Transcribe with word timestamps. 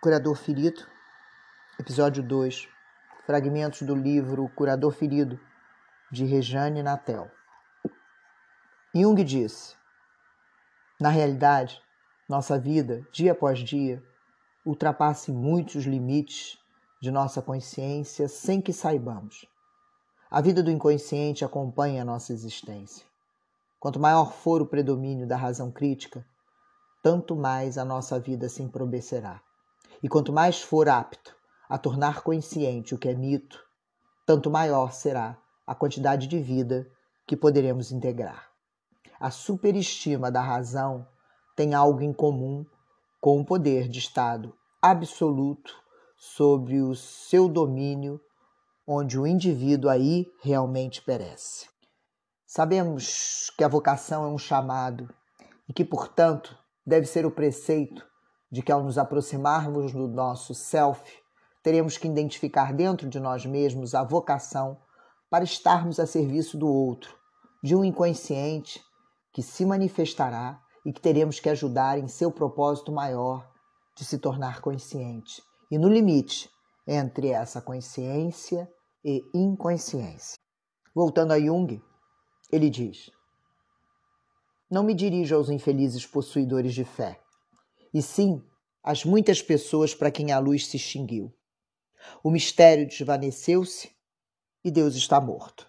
Curador 0.00 0.36
Ferido, 0.36 0.86
episódio 1.80 2.22
2, 2.22 2.68
fragmentos 3.24 3.82
do 3.82 3.94
livro 3.94 4.48
Curador 4.50 4.92
Ferido, 4.92 5.40
de 6.12 6.24
Rejane 6.24 6.82
Natel. 6.82 7.30
Jung 8.94 9.24
disse: 9.24 9.74
Na 11.00 11.08
realidade, 11.08 11.80
nossa 12.28 12.58
vida, 12.58 13.06
dia 13.10 13.32
após 13.32 13.60
dia, 13.60 14.02
ultrapassa 14.66 15.32
muitos 15.32 15.84
limites 15.84 16.58
de 17.00 17.10
nossa 17.10 17.40
consciência 17.40 18.28
sem 18.28 18.60
que 18.60 18.74
saibamos. 18.74 19.46
A 20.30 20.42
vida 20.42 20.62
do 20.62 20.70
inconsciente 20.70 21.44
acompanha 21.44 22.02
a 22.02 22.04
nossa 22.04 22.34
existência. 22.34 23.06
Quanto 23.80 23.98
maior 23.98 24.32
for 24.32 24.60
o 24.60 24.66
predomínio 24.66 25.26
da 25.26 25.36
razão 25.36 25.70
crítica, 25.70 26.24
tanto 27.02 27.34
mais 27.34 27.78
a 27.78 27.84
nossa 27.84 28.20
vida 28.20 28.48
se 28.48 28.62
emprobecerá. 28.62 29.40
E 30.02 30.08
quanto 30.08 30.32
mais 30.32 30.62
for 30.62 30.88
apto 30.88 31.34
a 31.68 31.78
tornar 31.78 32.22
consciente 32.22 32.94
o 32.94 32.98
que 32.98 33.08
é 33.08 33.14
mito, 33.14 33.58
tanto 34.24 34.50
maior 34.50 34.92
será 34.92 35.38
a 35.66 35.74
quantidade 35.74 36.26
de 36.26 36.38
vida 36.38 36.88
que 37.26 37.36
poderemos 37.36 37.90
integrar. 37.90 38.50
A 39.18 39.30
superestima 39.30 40.30
da 40.30 40.40
razão 40.40 41.06
tem 41.56 41.74
algo 41.74 42.02
em 42.02 42.12
comum 42.12 42.64
com 43.20 43.40
o 43.40 43.44
poder 43.44 43.88
de 43.88 43.98
Estado 43.98 44.54
absoluto 44.80 45.74
sobre 46.16 46.80
o 46.80 46.94
seu 46.94 47.48
domínio, 47.48 48.20
onde 48.86 49.18
o 49.18 49.26
indivíduo 49.26 49.90
aí 49.90 50.26
realmente 50.42 51.02
perece. 51.02 51.68
Sabemos 52.46 53.50
que 53.56 53.64
a 53.64 53.68
vocação 53.68 54.24
é 54.24 54.28
um 54.28 54.38
chamado 54.38 55.12
e 55.68 55.72
que, 55.72 55.84
portanto, 55.84 56.56
deve 56.86 57.06
ser 57.06 57.26
o 57.26 57.30
preceito 57.30 58.06
de 58.50 58.62
que 58.62 58.72
ao 58.72 58.82
nos 58.82 58.98
aproximarmos 58.98 59.92
do 59.92 60.06
nosso 60.08 60.54
self, 60.54 61.02
teremos 61.62 61.98
que 61.98 62.06
identificar 62.06 62.72
dentro 62.72 63.08
de 63.08 63.18
nós 63.18 63.44
mesmos 63.44 63.94
a 63.94 64.04
vocação 64.04 64.78
para 65.28 65.44
estarmos 65.44 65.98
a 65.98 66.06
serviço 66.06 66.56
do 66.56 66.68
outro, 66.68 67.16
de 67.62 67.74
um 67.74 67.84
inconsciente 67.84 68.80
que 69.32 69.42
se 69.42 69.66
manifestará 69.66 70.60
e 70.84 70.92
que 70.92 71.00
teremos 71.00 71.40
que 71.40 71.48
ajudar 71.48 71.98
em 71.98 72.06
seu 72.06 72.30
propósito 72.30 72.92
maior 72.92 73.50
de 73.96 74.04
se 74.04 74.18
tornar 74.18 74.60
consciente. 74.60 75.42
E 75.70 75.76
no 75.76 75.88
limite 75.88 76.48
entre 76.86 77.30
essa 77.30 77.60
consciência 77.60 78.70
e 79.04 79.24
inconsciência. 79.34 80.38
Voltando 80.94 81.32
a 81.32 81.38
Jung, 81.40 81.82
ele 82.50 82.70
diz: 82.70 83.10
Não 84.70 84.84
me 84.84 84.94
dirijo 84.94 85.34
aos 85.34 85.50
infelizes 85.50 86.06
possuidores 86.06 86.72
de 86.72 86.84
fé, 86.84 87.20
e 87.96 88.02
sim 88.02 88.42
às 88.82 89.06
muitas 89.06 89.40
pessoas 89.40 89.94
para 89.94 90.10
quem 90.10 90.30
a 90.30 90.38
luz 90.38 90.66
se 90.66 90.76
extinguiu. 90.76 91.34
O 92.22 92.30
mistério 92.30 92.86
desvaneceu-se 92.86 93.90
e 94.62 94.70
Deus 94.70 94.96
está 94.96 95.18
morto. 95.18 95.66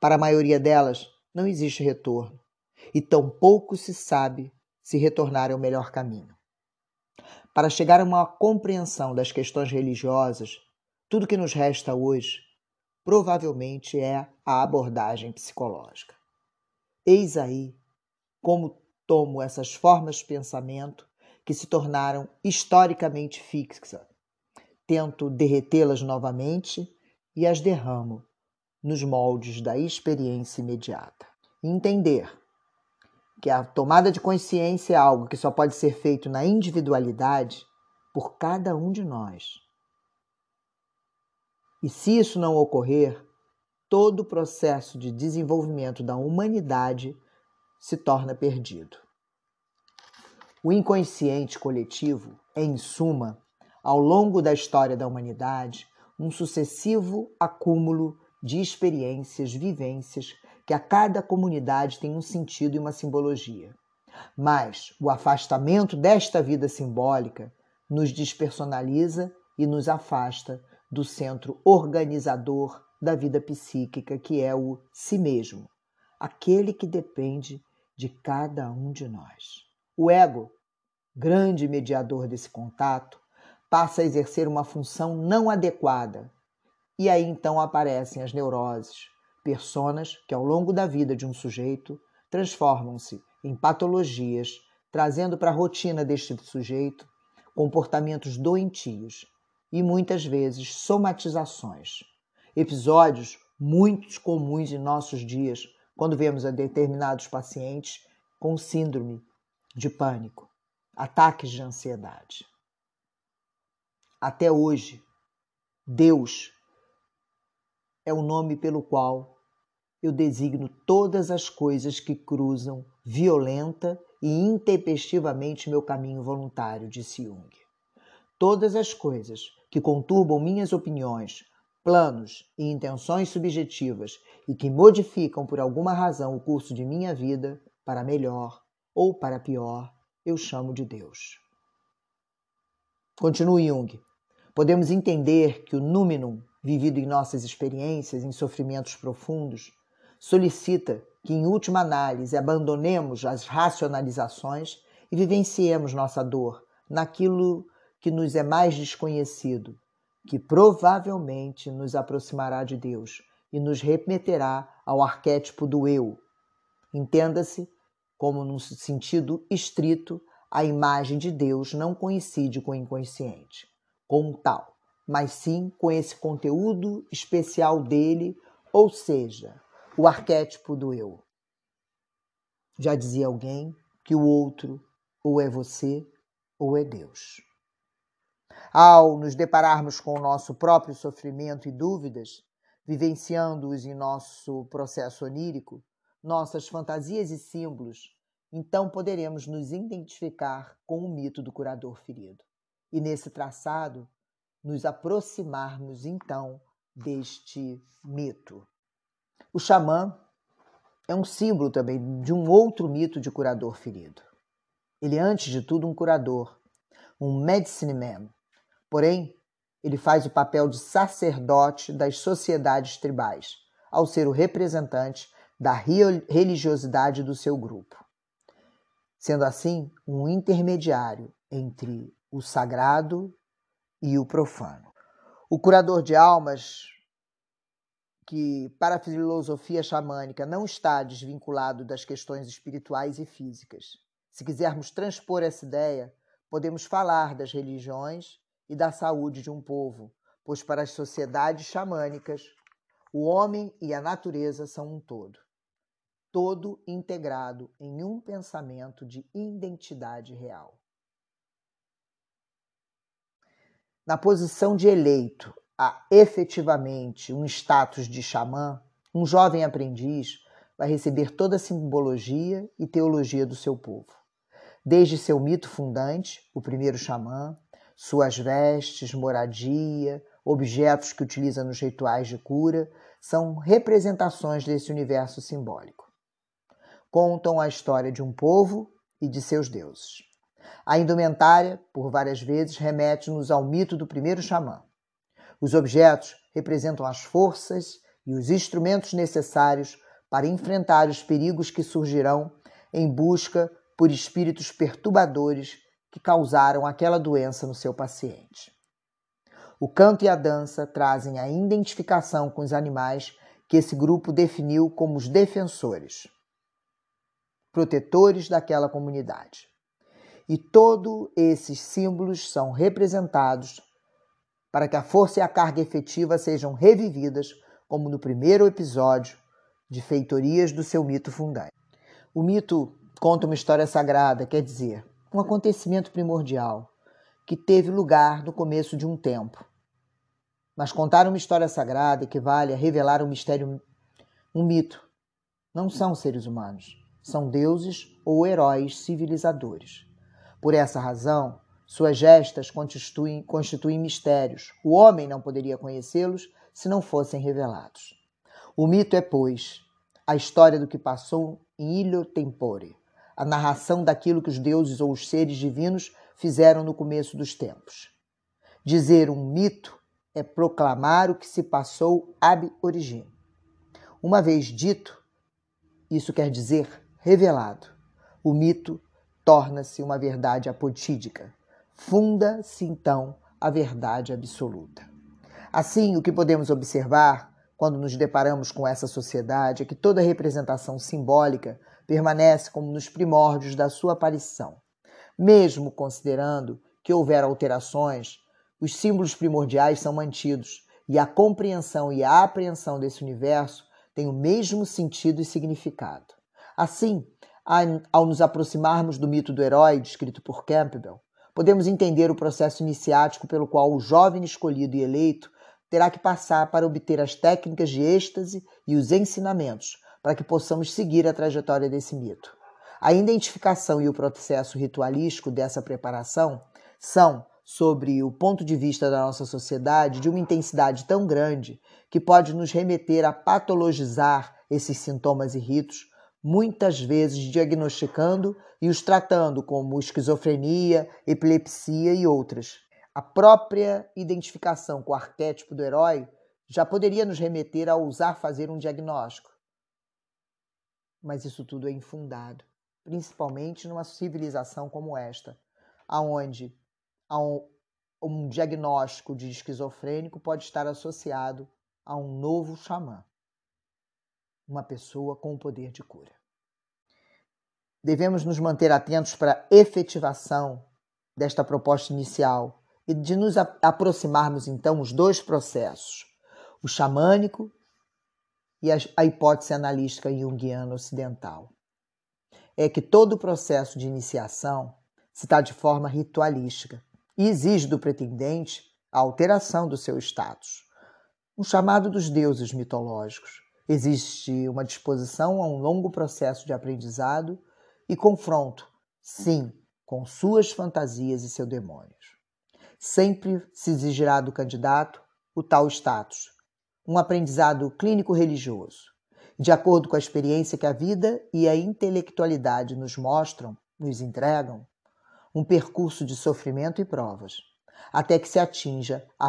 Para 0.00 0.14
a 0.14 0.18
maioria 0.18 0.58
delas, 0.58 1.06
não 1.34 1.46
existe 1.46 1.82
retorno, 1.82 2.40
e 2.94 3.02
tampouco 3.02 3.76
se 3.76 3.92
sabe 3.92 4.50
se 4.82 4.96
retornar 4.96 5.50
é 5.50 5.54
o 5.54 5.58
melhor 5.58 5.90
caminho. 5.90 6.34
Para 7.52 7.68
chegar 7.68 8.00
a 8.00 8.04
uma 8.04 8.24
compreensão 8.24 9.14
das 9.14 9.30
questões 9.30 9.70
religiosas, 9.70 10.58
tudo 11.10 11.26
que 11.26 11.36
nos 11.36 11.52
resta 11.52 11.94
hoje 11.94 12.40
provavelmente 13.04 14.00
é 14.00 14.26
a 14.46 14.62
abordagem 14.62 15.30
psicológica. 15.30 16.14
Eis 17.04 17.36
aí 17.36 17.76
como 18.40 18.82
tomo 19.06 19.42
essas 19.42 19.74
formas 19.74 20.16
de 20.16 20.24
pensamento 20.24 21.07
que 21.48 21.54
se 21.54 21.66
tornaram 21.66 22.28
historicamente 22.44 23.42
fixas, 23.42 24.06
tento 24.86 25.30
derretê-las 25.30 26.02
novamente 26.02 26.86
e 27.34 27.46
as 27.46 27.58
derramo 27.58 28.22
nos 28.82 29.02
moldes 29.02 29.62
da 29.62 29.78
experiência 29.78 30.60
imediata. 30.60 31.26
Entender 31.64 32.30
que 33.40 33.48
a 33.48 33.64
tomada 33.64 34.12
de 34.12 34.20
consciência 34.20 34.92
é 34.92 34.96
algo 34.98 35.26
que 35.26 35.38
só 35.38 35.50
pode 35.50 35.74
ser 35.74 35.94
feito 35.94 36.28
na 36.28 36.44
individualidade 36.44 37.64
por 38.12 38.36
cada 38.36 38.76
um 38.76 38.92
de 38.92 39.02
nós. 39.02 39.54
E 41.82 41.88
se 41.88 42.18
isso 42.18 42.38
não 42.38 42.56
ocorrer, 42.56 43.26
todo 43.88 44.20
o 44.20 44.26
processo 44.26 44.98
de 44.98 45.10
desenvolvimento 45.10 46.02
da 46.02 46.14
humanidade 46.14 47.16
se 47.80 47.96
torna 47.96 48.34
perdido. 48.34 49.07
O 50.62 50.72
inconsciente 50.72 51.56
coletivo 51.56 52.36
é, 52.52 52.64
em 52.64 52.76
suma, 52.76 53.38
ao 53.80 54.00
longo 54.00 54.42
da 54.42 54.52
história 54.52 54.96
da 54.96 55.06
humanidade, 55.06 55.86
um 56.18 56.32
sucessivo 56.32 57.30
acúmulo 57.38 58.18
de 58.42 58.60
experiências, 58.60 59.54
vivências, 59.54 60.34
que 60.66 60.74
a 60.74 60.80
cada 60.80 61.22
comunidade 61.22 62.00
tem 62.00 62.12
um 62.12 62.20
sentido 62.20 62.74
e 62.74 62.78
uma 62.78 62.90
simbologia. 62.90 63.72
Mas 64.36 64.92
o 65.00 65.08
afastamento 65.08 65.96
desta 65.96 66.42
vida 66.42 66.68
simbólica 66.68 67.52
nos 67.88 68.12
despersonaliza 68.12 69.32
e 69.56 69.64
nos 69.64 69.88
afasta 69.88 70.60
do 70.90 71.04
centro 71.04 71.60
organizador 71.64 72.82
da 73.00 73.14
vida 73.14 73.40
psíquica, 73.40 74.18
que 74.18 74.40
é 74.40 74.56
o 74.56 74.80
si 74.92 75.18
mesmo, 75.18 75.68
aquele 76.18 76.72
que 76.72 76.86
depende 76.86 77.62
de 77.96 78.08
cada 78.08 78.72
um 78.72 78.90
de 78.90 79.06
nós. 79.08 79.67
O 80.00 80.12
ego, 80.12 80.52
grande 81.16 81.66
mediador 81.66 82.28
desse 82.28 82.48
contato, 82.48 83.18
passa 83.68 84.00
a 84.00 84.04
exercer 84.04 84.46
uma 84.46 84.62
função 84.62 85.16
não 85.16 85.50
adequada. 85.50 86.32
E 86.96 87.08
aí 87.10 87.24
então 87.24 87.60
aparecem 87.60 88.22
as 88.22 88.32
neuroses, 88.32 89.08
personas 89.42 90.16
que 90.28 90.32
ao 90.32 90.44
longo 90.44 90.72
da 90.72 90.86
vida 90.86 91.16
de 91.16 91.26
um 91.26 91.34
sujeito 91.34 92.00
transformam-se 92.30 93.20
em 93.42 93.56
patologias, 93.56 94.60
trazendo 94.92 95.36
para 95.36 95.50
a 95.50 95.52
rotina 95.54 96.04
deste 96.04 96.36
sujeito 96.44 97.04
comportamentos 97.52 98.36
doentios 98.36 99.26
e 99.72 99.82
muitas 99.82 100.24
vezes 100.24 100.76
somatizações. 100.76 102.04
Episódios 102.54 103.36
muito 103.58 104.20
comuns 104.20 104.70
em 104.70 104.78
nossos 104.78 105.26
dias 105.26 105.64
quando 105.96 106.16
vemos 106.16 106.44
a 106.44 106.52
determinados 106.52 107.26
pacientes 107.26 108.06
com 108.38 108.56
síndrome 108.56 109.26
de 109.74 109.88
pânico, 109.88 110.48
ataques 110.96 111.50
de 111.50 111.62
ansiedade. 111.62 112.44
Até 114.20 114.50
hoje, 114.50 115.02
Deus 115.86 116.52
é 118.04 118.12
o 118.12 118.22
nome 118.22 118.56
pelo 118.56 118.82
qual 118.82 119.38
eu 120.02 120.12
designo 120.12 120.68
todas 120.86 121.30
as 121.30 121.48
coisas 121.48 122.00
que 122.00 122.14
cruzam 122.14 122.84
violenta 123.04 124.00
e 124.22 124.28
intempestivamente 124.28 125.70
meu 125.70 125.82
caminho 125.82 126.22
voluntário, 126.22 126.88
disse 126.88 127.24
Jung. 127.24 127.48
Todas 128.38 128.74
as 128.74 128.94
coisas 128.94 129.50
que 129.70 129.80
conturbam 129.80 130.40
minhas 130.40 130.72
opiniões, 130.72 131.44
planos 131.84 132.50
e 132.58 132.64
intenções 132.64 133.28
subjetivas 133.28 134.18
e 134.46 134.54
que 134.54 134.70
modificam 134.70 135.46
por 135.46 135.60
alguma 135.60 135.92
razão 135.92 136.36
o 136.36 136.40
curso 136.40 136.74
de 136.74 136.84
minha 136.84 137.14
vida 137.14 137.60
para 137.84 138.04
melhor 138.04 138.62
ou 138.98 139.14
para 139.14 139.38
pior, 139.38 139.94
eu 140.26 140.36
chamo 140.36 140.74
de 140.74 140.84
Deus. 140.84 141.38
Continua 143.16 143.62
Jung. 143.62 143.96
Podemos 144.52 144.90
entender 144.90 145.62
que 145.62 145.76
o 145.76 145.80
númenum, 145.80 146.42
vivido 146.64 146.98
em 146.98 147.06
nossas 147.06 147.44
experiências, 147.44 148.24
em 148.24 148.32
sofrimentos 148.32 148.96
profundos, 148.96 149.70
solicita 150.18 151.00
que, 151.22 151.32
em 151.32 151.46
última 151.46 151.82
análise, 151.82 152.36
abandonemos 152.36 153.24
as 153.24 153.46
racionalizações 153.46 154.82
e 155.12 155.16
vivenciemos 155.16 155.94
nossa 155.94 156.24
dor 156.24 156.60
naquilo 156.90 157.66
que 158.00 158.10
nos 158.10 158.34
é 158.34 158.42
mais 158.42 158.74
desconhecido, 158.74 159.78
que 160.26 160.40
provavelmente 160.40 161.70
nos 161.70 161.94
aproximará 161.94 162.64
de 162.64 162.76
Deus 162.76 163.22
e 163.52 163.60
nos 163.60 163.80
remeterá 163.80 164.68
ao 164.84 165.00
arquétipo 165.00 165.68
do 165.68 165.86
eu. 165.86 166.18
Entenda-se 166.92 167.77
como, 168.18 168.44
num 168.44 168.58
sentido 168.58 169.46
estrito, 169.48 170.20
a 170.50 170.64
imagem 170.64 171.16
de 171.16 171.30
Deus 171.30 171.72
não 171.72 171.94
coincide 171.94 172.60
com 172.60 172.72
o 172.72 172.74
inconsciente, 172.74 173.68
com 174.08 174.32
tal, 174.32 174.76
mas 175.06 175.32
sim 175.32 175.70
com 175.78 175.90
esse 175.90 176.16
conteúdo 176.16 177.06
especial 177.12 177.80
dele, 177.80 178.36
ou 178.72 178.90
seja, 178.90 179.62
o 179.96 180.06
arquétipo 180.06 180.74
do 180.74 180.92
eu. 180.92 181.22
Já 182.78 182.94
dizia 182.94 183.28
alguém 183.28 183.74
que 184.04 184.14
o 184.14 184.22
outro 184.22 184.82
ou 185.22 185.40
é 185.40 185.48
você 185.48 186.06
ou 186.58 186.76
é 186.76 186.84
Deus. 186.84 187.42
Ao 188.72 189.16
nos 189.16 189.34
depararmos 189.34 190.00
com 190.00 190.14
o 190.14 190.20
nosso 190.20 190.54
próprio 190.54 190.94
sofrimento 190.94 191.68
e 191.68 191.72
dúvidas, 191.72 192.42
vivenciando-os 192.86 193.84
em 193.84 193.94
nosso 193.94 194.64
processo 194.66 195.24
onírico, 195.24 195.82
nossas 196.22 196.68
fantasias 196.68 197.30
e 197.30 197.38
símbolos, 197.38 198.16
então 198.52 198.88
poderemos 198.88 199.46
nos 199.46 199.72
identificar 199.72 200.76
com 200.86 200.98
o 201.04 201.08
mito 201.08 201.42
do 201.42 201.52
curador 201.52 202.00
ferido. 202.00 202.42
E 202.92 203.00
nesse 203.00 203.30
traçado, 203.30 204.08
nos 204.62 204.84
aproximarmos 204.84 206.04
então 206.04 206.60
deste 206.94 207.84
mito. 208.02 208.66
O 209.52 209.58
xamã 209.58 210.18
é 211.06 211.14
um 211.14 211.24
símbolo 211.24 211.70
também 211.70 212.20
de 212.20 212.32
um 212.32 212.48
outro 212.48 212.88
mito 212.88 213.20
de 213.20 213.30
curador 213.30 213.76
ferido. 213.76 214.22
Ele 215.00 215.16
é, 215.16 215.20
antes 215.20 215.52
de 215.52 215.62
tudo, 215.62 215.86
um 215.86 215.94
curador, 215.94 216.58
um 217.20 217.40
medicine 217.44 217.94
man. 217.94 218.28
Porém, 218.90 219.34
ele 219.82 219.96
faz 219.96 220.26
o 220.26 220.30
papel 220.30 220.68
de 220.68 220.78
sacerdote 220.78 221.92
das 221.92 222.18
sociedades 222.18 222.96
tribais, 222.96 223.56
ao 223.90 224.06
ser 224.06 224.26
o 224.26 224.32
representante 224.32 225.32
da 225.58 225.72
religiosidade 225.72 227.22
do 227.22 227.34
seu 227.34 227.56
grupo. 227.56 227.96
Sendo 229.18 229.44
assim, 229.44 229.90
um 230.06 230.28
intermediário 230.28 231.34
entre 231.50 232.14
o 232.30 232.40
sagrado 232.40 233.34
e 234.00 234.18
o 234.18 234.24
profano. 234.24 234.92
O 235.50 235.58
curador 235.58 236.02
de 236.02 236.14
almas, 236.14 236.84
que 238.26 238.68
para 238.78 238.96
a 238.96 239.00
filosofia 239.00 239.82
xamânica 239.82 240.44
não 240.44 240.64
está 240.64 241.02
desvinculado 241.02 241.84
das 241.84 242.04
questões 242.04 242.46
espirituais 242.46 243.18
e 243.18 243.24
físicas. 243.24 243.98
Se 244.30 244.44
quisermos 244.44 244.90
transpor 244.90 245.42
essa 245.42 245.64
ideia, 245.64 246.14
podemos 246.50 246.84
falar 246.84 247.34
das 247.34 247.52
religiões 247.52 248.38
e 248.68 248.76
da 248.76 248.92
saúde 248.92 249.42
de 249.42 249.50
um 249.50 249.60
povo, 249.60 250.12
pois 250.44 250.62
para 250.62 250.82
as 250.82 250.90
sociedades 250.90 251.66
xamânicas, 251.66 252.42
o 253.12 253.24
homem 253.24 253.74
e 253.80 253.94
a 253.94 254.00
natureza 254.00 254.66
são 254.66 254.94
um 254.94 255.00
todo, 255.00 255.38
todo 256.30 256.80
integrado 256.86 257.70
em 257.80 258.02
um 258.02 258.20
pensamento 258.20 259.06
de 259.06 259.24
identidade 259.34 260.34
real. 260.34 260.78
Na 264.06 264.16
posição 264.16 264.76
de 264.76 264.88
eleito 264.88 265.54
a 265.76 266.06
efetivamente 266.10 267.32
um 267.32 267.44
status 267.44 268.06
de 268.06 268.22
xamã, 268.22 268.82
um 269.14 269.24
jovem 269.24 269.64
aprendiz 269.64 270.40
vai 270.76 270.88
receber 270.88 271.30
toda 271.30 271.56
a 271.56 271.58
simbologia 271.58 272.68
e 272.78 272.86
teologia 272.86 273.44
do 273.44 273.54
seu 273.54 273.76
povo. 273.76 274.12
Desde 274.84 275.18
seu 275.18 275.38
mito 275.38 275.68
fundante, 275.68 276.48
o 276.54 276.62
primeiro 276.62 276.96
xamã, 276.96 277.58
suas 277.94 278.38
vestes, 278.38 279.12
moradia, 279.12 280.24
objetos 280.44 281.12
que 281.12 281.22
utiliza 281.22 281.62
nos 281.62 281.80
rituais 281.80 282.28
de 282.28 282.38
cura, 282.38 282.90
são 283.20 283.56
representações 283.56 284.64
desse 284.64 284.90
universo 284.90 285.42
simbólico. 285.42 286.07
Contam 287.10 287.58
a 287.58 287.66
história 287.66 288.12
de 288.12 288.22
um 288.22 288.32
povo 288.32 288.90
e 289.20 289.28
de 289.28 289.40
seus 289.40 289.68
deuses. 289.68 290.22
A 290.84 290.98
indumentária, 290.98 291.80
por 291.92 292.10
várias 292.10 292.42
vezes, 292.42 292.76
remete-nos 292.76 293.50
ao 293.50 293.64
mito 293.64 293.96
do 293.96 294.06
primeiro 294.06 294.42
xamã. 294.42 294.82
Os 295.60 295.74
objetos 295.74 296.36
representam 296.54 297.06
as 297.06 297.22
forças 297.22 297.94
e 298.26 298.34
os 298.34 298.50
instrumentos 298.50 299.14
necessários 299.14 299.96
para 300.30 300.46
enfrentar 300.46 301.08
os 301.08 301.22
perigos 301.22 301.70
que 301.70 301.82
surgirão 301.82 302.52
em 302.92 303.10
busca 303.10 303.70
por 303.96 304.10
espíritos 304.10 304.70
perturbadores 304.70 305.78
que 306.12 306.20
causaram 306.20 306.86
aquela 306.86 307.18
doença 307.18 307.66
no 307.66 307.74
seu 307.74 307.94
paciente. 307.94 308.70
O 309.80 309.88
canto 309.88 310.24
e 310.24 310.28
a 310.28 310.36
dança 310.36 310.86
trazem 310.86 311.38
a 311.38 311.48
identificação 311.48 312.50
com 312.50 312.62
os 312.62 312.72
animais 312.72 313.32
que 313.68 313.76
esse 313.76 313.94
grupo 313.94 314.32
definiu 314.32 314.90
como 314.90 315.16
os 315.16 315.28
defensores, 315.28 316.26
protetores 317.72 318.48
daquela 318.48 318.88
comunidade. 318.88 319.68
E 320.48 320.56
todos 320.56 321.28
esses 321.36 321.80
símbolos 321.80 322.50
são 322.50 322.70
representados 322.72 323.80
para 324.70 324.88
que 324.88 324.96
a 324.96 325.02
força 325.02 325.40
e 325.40 325.42
a 325.42 325.48
carga 325.48 325.80
efetiva 325.80 326.38
sejam 326.38 326.72
revividas, 326.72 327.48
como 327.88 328.08
no 328.08 328.18
primeiro 328.18 328.66
episódio 328.66 329.38
de 329.90 330.02
Feitorias 330.02 330.72
do 330.72 330.82
seu 330.82 331.02
mito 331.02 331.32
fundante. 331.32 331.72
O 332.34 332.42
mito 332.42 332.94
conta 333.20 333.46
uma 333.46 333.54
história 333.54 333.86
sagrada, 333.86 334.46
quer 334.46 334.62
dizer, 334.62 335.04
um 335.32 335.40
acontecimento 335.40 336.10
primordial 336.10 336.90
que 337.46 337.56
teve 337.56 337.90
lugar 337.90 338.44
no 338.44 338.52
começo 338.52 338.96
de 338.96 339.06
um 339.06 339.16
tempo. 339.16 339.64
Mas 340.76 340.92
contar 340.92 341.26
uma 341.26 341.36
história 341.36 341.66
sagrada 341.66 342.24
equivale 342.24 342.72
a 342.72 342.76
revelar 342.76 343.22
um 343.22 343.28
mistério, 343.28 343.80
um 344.54 344.64
mito. 344.64 345.02
Não 345.74 345.88
são 345.88 346.14
seres 346.14 346.46
humanos, 346.46 346.96
são 347.28 347.48
deuses 347.48 348.18
ou 348.24 348.46
heróis 348.46 348.98
civilizadores. 348.98 350.06
Por 350.60 350.74
essa 350.74 350.98
razão, 350.98 351.60
suas 351.86 352.16
gestas 352.16 352.70
constituem, 352.70 353.42
constituem 353.42 353.98
mistérios. 353.98 354.72
O 354.84 354.94
homem 354.94 355.28
não 355.28 355.40
poderia 355.40 355.78
conhecê-los 355.78 356.48
se 356.72 356.88
não 356.88 357.00
fossem 357.00 357.40
revelados. 357.40 358.14
O 358.76 358.86
mito 358.86 359.16
é, 359.16 359.20
pois, 359.20 359.82
a 360.26 360.36
história 360.36 360.78
do 360.78 360.86
que 360.86 360.98
passou 360.98 361.60
em 361.78 362.00
Ilho 362.00 362.24
Tempore, 362.24 362.96
a 363.36 363.44
narração 363.44 364.04
daquilo 364.04 364.42
que 364.42 364.50
os 364.50 364.58
deuses 364.58 365.00
ou 365.00 365.12
os 365.12 365.28
seres 365.28 365.56
divinos 365.56 366.14
fizeram 366.36 366.84
no 366.84 366.94
começo 366.94 367.36
dos 367.36 367.54
tempos. 367.54 368.10
Dizer 368.84 369.30
um 369.30 369.52
mito 369.52 369.98
é 370.34 370.42
proclamar 370.42 371.30
o 371.30 371.34
que 371.34 371.46
se 371.46 371.62
passou 371.62 372.36
ab 372.40 372.72
origine. 372.80 373.26
Uma 374.22 374.42
vez 374.42 374.66
dito, 374.66 375.22
isso 376.10 376.32
quer 376.32 376.50
dizer 376.50 377.07
revelado. 377.20 377.88
O 378.42 378.54
mito 378.54 379.00
torna-se 379.44 380.02
uma 380.02 380.18
verdade 380.18 380.68
apotídica. 380.68 381.52
Funda-se 381.94 382.84
então 382.84 383.36
a 383.60 383.70
verdade 383.70 384.32
absoluta. 384.32 385.02
Assim, 385.72 386.16
o 386.16 386.22
que 386.22 386.32
podemos 386.32 386.70
observar 386.70 387.52
quando 387.76 387.98
nos 387.98 388.16
deparamos 388.16 388.72
com 388.72 388.86
essa 388.86 389.06
sociedade 389.06 389.82
é 389.82 389.86
que 389.86 389.94
toda 389.94 390.20
representação 390.20 390.98
simbólica 390.98 391.78
permanece 392.06 392.70
como 392.70 392.90
nos 392.90 393.08
primórdios 393.08 393.74
da 393.74 393.88
sua 393.88 394.14
aparição. 394.14 394.76
Mesmo 395.38 395.90
considerando 395.90 396.80
que 397.02 397.12
houver 397.12 397.44
alterações, 397.44 398.38
os 398.80 398.96
símbolos 398.96 399.34
primordiais 399.34 400.00
são 400.00 400.12
mantidos 400.12 400.86
e 401.08 401.18
a 401.18 401.26
compreensão 401.26 402.12
e 402.12 402.22
a 402.22 402.42
apreensão 402.42 402.98
desse 402.98 403.22
universo 403.22 403.86
têm 404.14 404.26
o 404.26 404.32
mesmo 404.32 404.84
sentido 404.84 405.40
e 405.40 405.44
significado. 405.44 406.37
Assim, 406.78 407.26
ao 408.12 408.24
nos 408.24 408.40
aproximarmos 408.40 409.18
do 409.18 409.26
mito 409.26 409.52
do 409.52 409.64
herói 409.64 409.98
descrito 409.98 410.40
por 410.40 410.64
Campbell, 410.64 411.20
podemos 411.52 411.88
entender 411.88 412.30
o 412.30 412.36
processo 412.36 412.84
iniciático 412.84 413.48
pelo 413.48 413.66
qual 413.66 413.92
o 413.92 413.98
jovem 413.98 414.44
escolhido 414.44 414.94
e 414.94 415.02
eleito 415.02 415.50
terá 415.90 416.08
que 416.08 416.20
passar 416.20 416.70
para 416.70 416.86
obter 416.86 417.20
as 417.20 417.34
técnicas 417.34 417.90
de 417.90 418.00
êxtase 418.00 418.64
e 418.86 418.94
os 418.94 419.10
ensinamentos 419.10 420.00
para 420.22 420.36
que 420.36 420.44
possamos 420.44 420.92
seguir 420.94 421.26
a 421.26 421.32
trajetória 421.32 421.90
desse 421.90 422.14
mito. 422.14 422.56
A 423.00 423.12
identificação 423.12 424.00
e 424.00 424.08
o 424.08 424.14
processo 424.14 424.78
ritualístico 424.78 425.50
dessa 425.50 425.82
preparação 425.82 426.62
são, 426.96 427.44
sobre 427.64 428.22
o 428.22 428.30
ponto 428.30 428.64
de 428.64 428.76
vista 428.76 429.10
da 429.10 429.22
nossa 429.22 429.44
sociedade, 429.44 430.20
de 430.20 430.28
uma 430.28 430.38
intensidade 430.38 431.06
tão 431.06 431.26
grande 431.26 431.80
que 432.08 432.20
pode 432.20 432.54
nos 432.54 432.70
remeter 432.70 433.24
a 433.24 433.32
patologizar 433.32 434.54
esses 434.70 434.96
sintomas 434.98 435.56
e 435.56 435.58
ritos, 435.58 436.07
muitas 436.42 437.00
vezes 437.00 437.38
diagnosticando 437.38 438.56
e 438.80 438.88
os 438.88 439.02
tratando 439.02 439.62
como 439.62 439.98
esquizofrenia, 439.98 441.10
epilepsia 441.26 442.14
e 442.14 442.26
outras. 442.26 442.78
A 443.14 443.20
própria 443.20 444.08
identificação 444.16 445.02
com 445.02 445.12
o 445.12 445.14
arquétipo 445.14 445.74
do 445.74 445.82
herói 445.82 446.28
já 446.68 446.86
poderia 446.86 447.24
nos 447.24 447.38
remeter 447.38 447.88
a 447.88 447.96
ousar 447.96 448.38
fazer 448.40 448.70
um 448.70 448.78
diagnóstico. 448.78 449.50
Mas 451.20 451.44
isso 451.44 451.64
tudo 451.64 451.88
é 451.88 451.90
infundado, 451.90 452.64
principalmente 453.02 453.88
numa 453.88 454.04
civilização 454.04 454.88
como 454.88 455.16
esta, 455.16 455.58
aonde 456.06 456.72
um 458.22 458.48
diagnóstico 458.48 459.34
de 459.34 459.50
esquizofrênico 459.50 460.38
pode 460.38 460.64
estar 460.64 460.86
associado 460.86 461.68
a 462.04 462.16
um 462.16 462.38
novo 462.38 462.76
xamã, 462.76 463.24
uma 464.68 464.82
pessoa 464.82 465.34
com 465.34 465.54
o 465.54 465.58
poder 465.58 465.90
de 465.90 466.02
cura. 466.02 466.32
Devemos 468.04 468.44
nos 468.44 468.58
manter 468.58 468.92
atentos 468.92 469.34
para 469.34 469.52
a 469.52 469.74
efetivação 469.74 470.84
desta 471.36 471.64
proposta 471.64 472.12
inicial 472.12 472.82
e 473.06 473.14
de 473.14 473.34
nos 473.34 473.56
aproximarmos 473.56 474.68
então 474.68 475.00
os 475.00 475.12
dois 475.12 475.40
processos, 475.40 476.26
o 476.82 476.88
xamânico 476.88 477.72
e 478.82 478.90
a 478.92 479.24
hipótese 479.24 479.72
analítica 479.72 480.30
junguiana 480.30 480.94
ocidental. 480.94 481.72
É 482.76 482.88
que 482.88 483.00
todo 483.00 483.32
o 483.32 483.38
processo 483.38 483.98
de 483.98 484.06
iniciação 484.06 484.94
se 485.32 485.46
dá 485.46 485.60
de 485.60 485.72
forma 485.72 486.08
ritualística 486.08 487.02
e 487.36 487.48
exige 487.48 487.86
do 487.86 487.98
pretendente 487.98 488.84
a 489.10 489.18
alteração 489.18 489.88
do 489.88 489.96
seu 489.96 490.18
status. 490.18 490.84
Um 491.56 491.64
chamado 491.64 492.10
dos 492.10 492.30
deuses 492.30 492.72
mitológicos. 492.72 493.67
Existe 493.88 494.68
uma 494.68 494.84
disposição 494.84 495.62
a 495.62 495.66
um 495.66 495.78
longo 495.78 496.10
processo 496.10 496.66
de 496.66 496.74
aprendizado 496.74 497.58
e 498.06 498.14
confronto, 498.14 498.86
sim, 499.22 499.72
com 500.04 500.26
suas 500.26 500.70
fantasias 500.70 501.42
e 501.42 501.48
seus 501.48 501.66
demônios. 501.66 502.36
Sempre 502.98 503.66
se 503.72 503.90
exigirá 503.90 504.42
do 504.42 504.52
candidato 504.52 505.22
o 505.54 505.62
tal 505.62 505.88
status, 505.88 506.50
um 507.06 507.16
aprendizado 507.16 507.90
clínico-religioso, 507.92 509.04
de 509.58 509.72
acordo 509.72 510.06
com 510.06 510.16
a 510.16 510.18
experiência 510.18 510.76
que 510.76 510.86
a 510.86 510.92
vida 510.92 511.42
e 511.50 511.66
a 511.66 511.74
intelectualidade 511.74 512.94
nos 512.94 513.16
mostram, 513.16 513.74
nos 513.98 514.20
entregam, 514.20 514.86
um 515.54 515.64
percurso 515.64 516.26
de 516.26 516.36
sofrimento 516.36 517.00
e 517.00 517.06
provas, 517.06 517.56
até 518.12 518.38
que 518.38 518.48
se 518.48 518.58
atinja 518.58 519.26
a, 519.38 519.48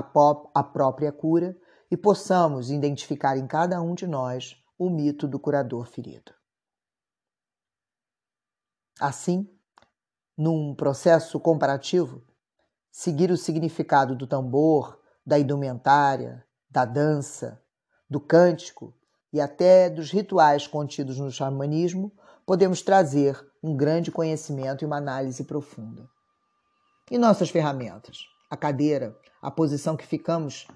a 0.54 0.64
própria 0.64 1.12
cura 1.12 1.58
e 1.92 1.98
possamos 1.98 2.70
identificar 2.70 3.38
em 3.38 3.48
cada 3.48 3.82
um 3.82 3.96
de 3.96 4.06
nós 4.06 4.56
o 4.78 4.90
mito 4.90 5.28
do 5.28 5.40
curador 5.40 5.88
ferido. 5.88 6.34
Assim, 9.00 9.50
num 10.38 10.76
processo 10.76 11.40
comparativo, 11.40 12.24
seguir 12.92 13.32
o 13.32 13.38
significado 13.38 14.16
do 14.16 14.28
tambor, 14.28 15.00
da 15.26 15.40
indumentária, 15.40 16.46
da 16.70 16.86
dança, 16.86 17.62
do 18.10 18.20
cântico 18.20 18.94
e 19.32 19.40
até 19.40 19.90
dos 19.90 20.12
rituais 20.12 20.68
contidos 20.68 21.20
no 21.20 21.32
xamanismo, 21.32 22.12
podemos 22.46 22.82
trazer 22.82 23.40
um 23.62 23.76
grande 23.76 24.12
conhecimento 24.12 24.84
e 24.84 24.86
uma 24.86 24.98
análise 24.98 25.44
profunda. 25.44 26.10
E 27.12 27.18
nossas 27.18 27.50
ferramentas? 27.50 28.18
A 28.50 28.58
cadeira, 28.58 29.16
a 29.42 29.52
posição 29.52 29.96
que 29.96 30.08
ficamos, 30.08 30.68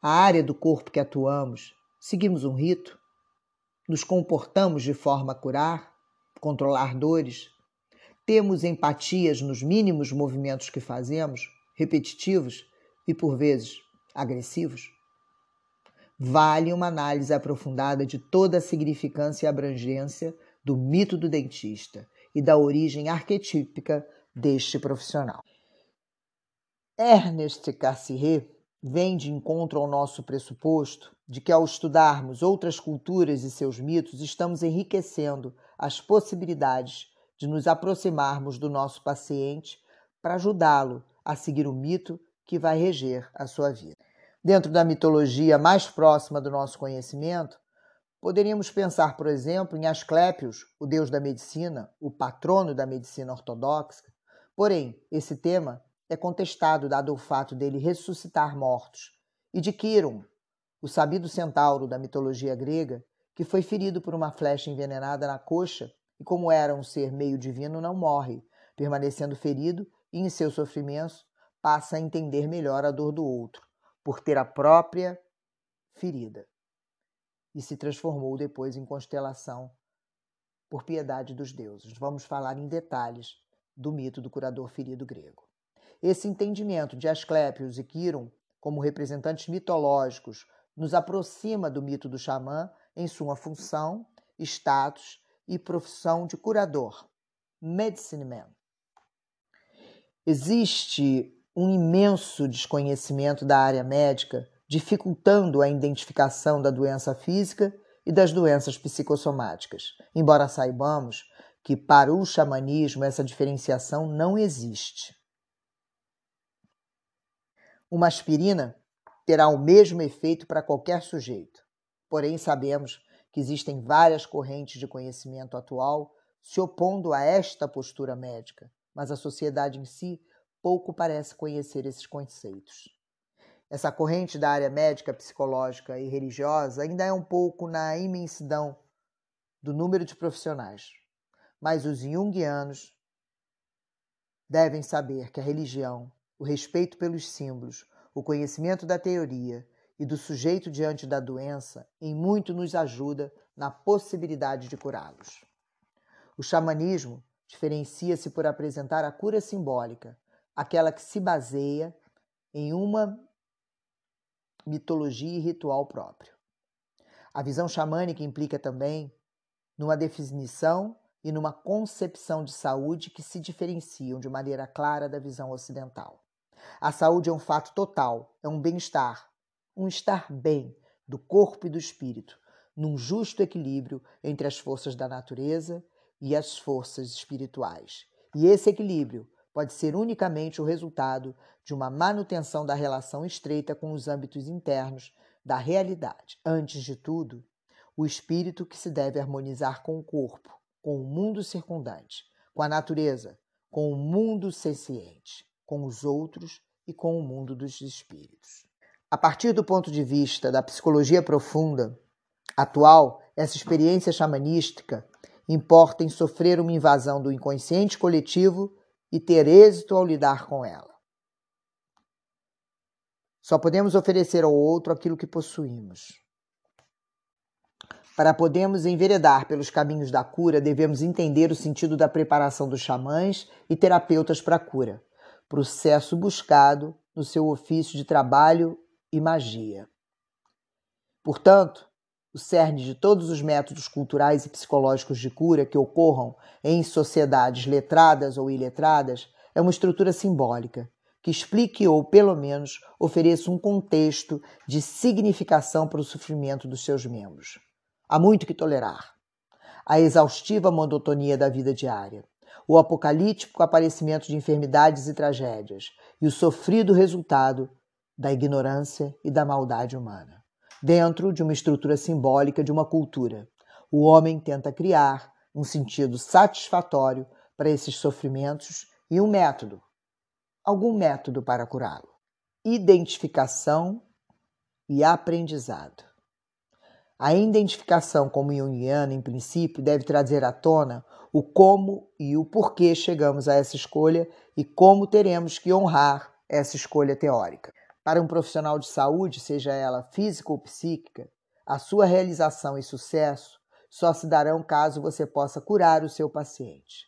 a 0.00 0.10
área 0.10 0.42
do 0.42 0.54
corpo 0.54 0.90
que 0.90 1.00
atuamos, 1.00 1.74
seguimos 1.98 2.44
um 2.44 2.54
rito? 2.54 2.98
Nos 3.88 4.04
comportamos 4.04 4.82
de 4.82 4.94
forma 4.94 5.32
a 5.32 5.34
curar, 5.34 5.92
controlar 6.40 6.94
dores, 6.94 7.50
temos 8.24 8.62
empatias 8.62 9.40
nos 9.40 9.62
mínimos 9.62 10.12
movimentos 10.12 10.70
que 10.70 10.80
fazemos, 10.80 11.48
repetitivos 11.74 12.64
e 13.06 13.14
por 13.14 13.36
vezes 13.36 13.80
agressivos? 14.14 14.90
Vale 16.18 16.72
uma 16.72 16.88
análise 16.88 17.32
aprofundada 17.32 18.04
de 18.04 18.18
toda 18.18 18.58
a 18.58 18.60
significância 18.60 19.46
e 19.46 19.48
abrangência 19.48 20.36
do 20.64 20.76
mito 20.76 21.16
do 21.16 21.28
dentista 21.28 22.08
e 22.34 22.42
da 22.42 22.56
origem 22.56 23.08
arquetípica 23.08 24.06
deste 24.34 24.78
profissional. 24.78 25.42
Ernest 26.98 27.72
Cassirer 27.72 28.57
vem 28.82 29.16
de 29.16 29.30
encontro 29.30 29.80
ao 29.80 29.86
nosso 29.86 30.22
pressuposto 30.22 31.16
de 31.26 31.40
que, 31.40 31.52
ao 31.52 31.64
estudarmos 31.64 32.42
outras 32.42 32.78
culturas 32.80 33.42
e 33.42 33.50
seus 33.50 33.78
mitos, 33.78 34.20
estamos 34.20 34.62
enriquecendo 34.62 35.54
as 35.76 36.00
possibilidades 36.00 37.10
de 37.36 37.46
nos 37.46 37.66
aproximarmos 37.66 38.58
do 38.58 38.68
nosso 38.68 39.02
paciente 39.02 39.78
para 40.22 40.34
ajudá-lo 40.34 41.04
a 41.24 41.36
seguir 41.36 41.66
o 41.66 41.72
mito 41.72 42.18
que 42.46 42.58
vai 42.58 42.78
reger 42.78 43.28
a 43.34 43.46
sua 43.46 43.70
vida. 43.70 43.96
Dentro 44.42 44.72
da 44.72 44.84
mitologia 44.84 45.58
mais 45.58 45.86
próxima 45.86 46.40
do 46.40 46.50
nosso 46.50 46.78
conhecimento, 46.78 47.58
poderíamos 48.20 48.70
pensar, 48.70 49.16
por 49.16 49.26
exemplo, 49.26 49.76
em 49.76 49.86
Asclépios, 49.86 50.66
o 50.80 50.86
deus 50.86 51.10
da 51.10 51.20
medicina, 51.20 51.90
o 52.00 52.10
patrono 52.10 52.74
da 52.74 52.86
medicina 52.86 53.32
ortodoxa. 53.32 54.04
Porém, 54.56 54.98
esse 55.10 55.36
tema 55.36 55.82
é 56.08 56.16
contestado 56.16 56.88
dado 56.88 57.12
o 57.12 57.16
fato 57.16 57.54
dele 57.54 57.78
ressuscitar 57.78 58.56
mortos, 58.56 59.12
e 59.52 59.60
de 59.60 59.72
Quiron, 59.72 60.24
o 60.80 60.88
sabido 60.88 61.28
centauro 61.28 61.86
da 61.86 61.98
mitologia 61.98 62.54
grega, 62.54 63.04
que 63.34 63.44
foi 63.44 63.62
ferido 63.62 64.00
por 64.00 64.14
uma 64.14 64.32
flecha 64.32 64.70
envenenada 64.70 65.26
na 65.26 65.38
coxa 65.38 65.92
e, 66.18 66.24
como 66.24 66.50
era 66.50 66.74
um 66.74 66.82
ser 66.82 67.12
meio 67.12 67.38
divino, 67.38 67.80
não 67.80 67.94
morre, 67.94 68.44
permanecendo 68.76 69.36
ferido 69.36 69.86
e, 70.12 70.18
em 70.18 70.30
seu 70.30 70.50
sofrimento, 70.50 71.16
passa 71.60 71.96
a 71.96 72.00
entender 72.00 72.48
melhor 72.48 72.84
a 72.84 72.90
dor 72.90 73.12
do 73.12 73.24
outro, 73.24 73.62
por 74.02 74.20
ter 74.20 74.38
a 74.38 74.44
própria 74.44 75.20
ferida. 75.94 76.46
E 77.54 77.62
se 77.62 77.76
transformou 77.76 78.36
depois 78.36 78.76
em 78.76 78.84
constelação 78.84 79.70
por 80.68 80.84
piedade 80.84 81.34
dos 81.34 81.52
deuses. 81.52 81.92
Vamos 81.98 82.24
falar 82.24 82.56
em 82.56 82.68
detalhes 82.68 83.36
do 83.76 83.92
mito 83.92 84.20
do 84.20 84.30
curador 84.30 84.68
ferido 84.68 85.06
grego. 85.06 85.47
Esse 86.02 86.28
entendimento 86.28 86.96
de 86.96 87.08
Asclépios 87.08 87.78
e 87.78 87.84
Quiron 87.84 88.30
como 88.60 88.80
representantes 88.80 89.48
mitológicos 89.48 90.46
nos 90.76 90.94
aproxima 90.94 91.68
do 91.68 91.82
mito 91.82 92.08
do 92.08 92.18
xamã 92.18 92.70
em 92.96 93.08
sua 93.08 93.34
função, 93.34 94.06
status 94.38 95.20
e 95.46 95.58
profissão 95.58 96.26
de 96.26 96.36
curador, 96.36 97.08
medicine 97.60 98.24
man. 98.24 98.46
Existe 100.24 101.34
um 101.56 101.68
imenso 101.70 102.46
desconhecimento 102.46 103.44
da 103.44 103.58
área 103.58 103.82
médica, 103.82 104.48
dificultando 104.68 105.60
a 105.60 105.68
identificação 105.68 106.62
da 106.62 106.70
doença 106.70 107.14
física 107.14 107.74
e 108.06 108.12
das 108.12 108.32
doenças 108.32 108.78
psicossomáticas, 108.78 109.94
embora 110.14 110.46
saibamos 110.46 111.24
que 111.64 111.76
para 111.76 112.14
o 112.14 112.24
xamanismo 112.24 113.02
essa 113.02 113.24
diferenciação 113.24 114.06
não 114.06 114.38
existe. 114.38 115.17
Uma 117.90 118.08
aspirina 118.08 118.76
terá 119.24 119.48
o 119.48 119.58
mesmo 119.58 120.02
efeito 120.02 120.46
para 120.46 120.62
qualquer 120.62 121.02
sujeito, 121.02 121.64
porém 122.08 122.36
sabemos 122.36 123.02
que 123.32 123.40
existem 123.40 123.80
várias 123.80 124.26
correntes 124.26 124.78
de 124.78 124.86
conhecimento 124.86 125.56
atual 125.56 126.14
se 126.42 126.60
opondo 126.60 127.12
a 127.12 127.22
esta 127.22 127.66
postura 127.66 128.14
médica, 128.14 128.70
mas 128.94 129.10
a 129.10 129.16
sociedade 129.16 129.78
em 129.78 129.84
si 129.84 130.20
pouco 130.60 130.92
parece 130.92 131.34
conhecer 131.34 131.86
esses 131.86 132.06
conceitos. 132.06 132.94
Essa 133.70 133.92
corrente 133.92 134.38
da 134.38 134.50
área 134.50 134.68
médica, 134.68 135.14
psicológica 135.14 135.98
e 135.98 136.08
religiosa 136.08 136.82
ainda 136.82 137.04
é 137.04 137.12
um 137.12 137.22
pouco 137.22 137.68
na 137.68 137.96
imensidão 137.96 138.76
do 139.62 139.72
número 139.72 140.04
de 140.04 140.14
profissionais, 140.14 140.92
mas 141.60 141.86
os 141.86 141.98
junguianos 141.98 142.94
devem 144.48 144.82
saber 144.82 145.30
que 145.30 145.40
a 145.40 145.42
religião, 145.42 146.10
o 146.38 146.44
respeito 146.44 146.96
pelos 146.96 147.28
símbolos, 147.28 147.84
o 148.14 148.22
conhecimento 148.22 148.86
da 148.86 148.98
teoria 148.98 149.66
e 149.98 150.06
do 150.06 150.16
sujeito 150.16 150.70
diante 150.70 151.06
da 151.06 151.18
doença 151.18 151.88
em 152.00 152.14
muito 152.14 152.54
nos 152.54 152.74
ajuda 152.74 153.32
na 153.56 153.70
possibilidade 153.70 154.68
de 154.68 154.76
curá-los. 154.76 155.44
O 156.36 156.42
xamanismo 156.42 157.22
diferencia-se 157.48 158.30
por 158.30 158.46
apresentar 158.46 159.04
a 159.04 159.10
cura 159.10 159.40
simbólica, 159.40 160.16
aquela 160.54 160.92
que 160.92 161.02
se 161.02 161.18
baseia 161.18 161.96
em 162.54 162.72
uma 162.72 163.18
mitologia 164.64 165.38
e 165.38 165.40
ritual 165.40 165.86
próprio. 165.86 166.32
A 167.34 167.42
visão 167.42 167.66
xamânica 167.66 168.22
implica 168.22 168.58
também 168.58 169.12
numa 169.76 169.96
definição 169.96 170.96
e 171.24 171.32
numa 171.32 171.52
concepção 171.52 172.44
de 172.44 172.52
saúde 172.52 173.10
que 173.10 173.22
se 173.22 173.40
diferenciam 173.40 174.20
de 174.20 174.28
maneira 174.28 174.66
clara 174.66 175.08
da 175.08 175.18
visão 175.18 175.50
ocidental. 175.50 176.24
A 176.80 176.92
saúde 176.92 177.28
é 177.28 177.32
um 177.32 177.38
fato 177.38 177.74
total, 177.74 178.36
é 178.42 178.48
um 178.48 178.60
bem-estar, 178.60 179.30
um 179.76 179.88
estar 179.88 180.26
bem 180.30 180.76
do 181.06 181.18
corpo 181.18 181.66
e 181.66 181.70
do 181.70 181.78
espírito, 181.78 182.38
num 182.76 182.96
justo 182.96 183.42
equilíbrio 183.42 184.02
entre 184.22 184.46
as 184.46 184.58
forças 184.58 184.94
da 184.94 185.08
natureza 185.08 185.84
e 186.20 186.36
as 186.36 186.58
forças 186.58 187.10
espirituais. 187.12 188.06
E 188.34 188.46
esse 188.46 188.70
equilíbrio 188.70 189.28
pode 189.52 189.72
ser 189.72 189.96
unicamente 189.96 190.60
o 190.60 190.64
resultado 190.64 191.34
de 191.64 191.74
uma 191.74 191.90
manutenção 191.90 192.64
da 192.64 192.74
relação 192.74 193.24
estreita 193.24 193.74
com 193.74 193.92
os 193.92 194.06
âmbitos 194.06 194.48
internos 194.48 195.12
da 195.44 195.56
realidade. 195.56 196.38
Antes 196.44 196.82
de 196.82 196.94
tudo, 196.94 197.44
o 197.96 198.06
espírito 198.06 198.66
que 198.66 198.76
se 198.76 198.90
deve 198.90 199.18
harmonizar 199.18 199.82
com 199.82 199.98
o 199.98 200.04
corpo, 200.04 200.56
com 200.80 201.00
o 201.00 201.04
mundo 201.04 201.42
circundante, 201.42 202.24
com 202.54 202.62
a 202.62 202.68
natureza, 202.68 203.38
com 203.70 203.90
o 203.90 203.96
mundo 203.96 204.52
senciente, 204.52 205.47
com 205.68 205.84
os 205.84 206.02
outros 206.02 206.62
e 206.86 206.94
com 206.94 207.20
o 207.20 207.22
mundo 207.22 207.54
dos 207.54 207.82
espíritos. 207.82 208.66
A 209.10 209.18
partir 209.18 209.52
do 209.52 209.62
ponto 209.62 209.90
de 209.90 210.02
vista 210.02 210.50
da 210.50 210.62
psicologia 210.62 211.22
profunda 211.22 212.00
atual, 212.56 213.22
essa 213.36 213.54
experiência 213.54 214.10
xamanística 214.10 215.06
importa 215.46 216.02
em 216.02 216.08
sofrer 216.08 216.58
uma 216.58 216.72
invasão 216.72 217.22
do 217.22 217.30
inconsciente 217.30 217.98
coletivo 217.98 218.74
e 219.12 219.20
ter 219.20 219.46
êxito 219.46 219.94
ao 219.94 220.06
lidar 220.06 220.46
com 220.46 220.64
ela. 220.64 220.94
Só 223.42 223.58
podemos 223.58 223.94
oferecer 223.94 224.44
ao 224.44 224.54
outro 224.54 224.90
aquilo 224.90 225.18
que 225.18 225.26
possuímos. 225.26 226.22
Para 228.16 228.32
podermos 228.32 228.86
enveredar 228.86 229.46
pelos 229.46 229.68
caminhos 229.68 230.10
da 230.10 230.24
cura, 230.24 230.62
devemos 230.62 231.02
entender 231.02 231.52
o 231.52 231.54
sentido 231.54 231.94
da 231.94 232.08
preparação 232.08 232.66
dos 232.66 232.80
xamãs 232.80 233.50
e 233.68 233.76
terapeutas 233.76 234.40
para 234.40 234.56
a 234.56 234.58
cura, 234.58 235.02
processo 235.48 236.16
buscado 236.16 236.94
no 237.14 237.24
seu 237.24 237.48
ofício 237.48 237.96
de 237.96 238.04
trabalho 238.04 238.78
e 239.12 239.20
magia. 239.20 239.88
Portanto, 241.22 241.88
o 242.32 242.38
cerne 242.38 242.84
de 242.84 242.94
todos 242.94 243.30
os 243.30 243.40
métodos 243.40 243.88
culturais 243.88 244.44
e 244.44 244.50
psicológicos 244.50 245.18
de 245.18 245.30
cura 245.30 245.64
que 245.64 245.78
ocorram 245.78 246.36
em 246.62 246.82
sociedades 246.82 247.66
letradas 247.66 248.36
ou 248.36 248.50
iletradas 248.50 249.28
é 249.54 249.60
uma 249.60 249.70
estrutura 249.70 250.12
simbólica 250.12 250.90
que 251.22 251.30
explique 251.30 251.86
ou, 251.86 252.04
pelo 252.04 252.34
menos, 252.34 252.80
ofereça 252.98 253.50
um 253.50 253.58
contexto 253.58 254.40
de 254.66 254.80
significação 254.80 255.88
para 255.88 256.00
o 256.00 256.04
sofrimento 256.04 256.68
dos 256.68 256.84
seus 256.84 257.04
membros. 257.04 257.58
Há 258.08 258.18
muito 258.18 258.46
que 258.46 258.54
tolerar. 258.54 259.14
A 259.84 259.98
exaustiva 259.98 260.70
monotonia 260.70 261.36
da 261.36 261.48
vida 261.48 261.74
diária, 261.74 262.24
o 262.68 262.78
apocalíptico 262.78 263.62
aparecimento 263.62 264.26
de 264.26 264.36
enfermidades 264.36 265.08
e 265.08 265.14
tragédias 265.14 265.86
e 266.20 266.26
o 266.26 266.30
sofrido 266.30 266.92
resultado 266.92 267.68
da 268.16 268.30
ignorância 268.30 269.16
e 269.24 269.30
da 269.30 269.44
maldade 269.44 269.96
humana 269.96 270.38
dentro 270.82 271.32
de 271.32 271.42
uma 271.42 271.52
estrutura 271.52 271.96
simbólica 271.96 272.62
de 272.62 272.72
uma 272.72 272.84
cultura. 272.84 273.48
O 273.90 274.02
homem 274.02 274.38
tenta 274.38 274.72
criar 274.72 275.32
um 275.54 275.64
sentido 275.64 276.18
satisfatório 276.18 277.26
para 277.56 277.70
esses 277.70 277.96
sofrimentos 277.96 278.86
e 279.10 279.20
um 279.20 279.26
método, 279.26 279.82
algum 280.64 280.92
método 280.92 281.42
para 281.42 281.66
curá-lo. 281.66 282.08
Identificação 282.64 284.02
e 284.88 285.02
aprendizado. 285.02 286.04
A 287.18 287.34
identificação 287.34 288.28
como 288.28 288.54
junguiana, 288.54 289.12
em 289.12 289.20
princípio, 289.20 289.82
deve 289.82 290.04
trazer 290.04 290.44
à 290.44 290.52
tona 290.52 291.04
o 291.32 291.42
como 291.42 292.08
e 292.16 292.36
o 292.36 292.44
porquê 292.44 292.94
chegamos 292.94 293.48
a 293.48 293.54
essa 293.54 293.74
escolha 293.74 294.28
e 294.56 294.64
como 294.64 295.04
teremos 295.04 295.58
que 295.58 295.72
honrar 295.72 296.32
essa 296.48 296.76
escolha 296.76 297.16
teórica. 297.16 297.74
Para 298.04 298.22
um 298.22 298.26
profissional 298.28 298.78
de 298.78 298.86
saúde, 298.86 299.40
seja 299.40 299.72
ela 299.72 300.04
física 300.12 300.52
ou 300.52 300.60
psíquica, 300.60 301.28
a 301.66 301.78
sua 301.80 302.06
realização 302.06 302.78
e 302.78 302.84
sucesso 302.84 303.58
só 303.90 304.12
se 304.12 304.28
darão 304.28 304.62
caso 304.62 305.02
você 305.02 305.26
possa 305.26 305.60
curar 305.60 306.04
o 306.04 306.08
seu 306.08 306.30
paciente. 306.30 307.04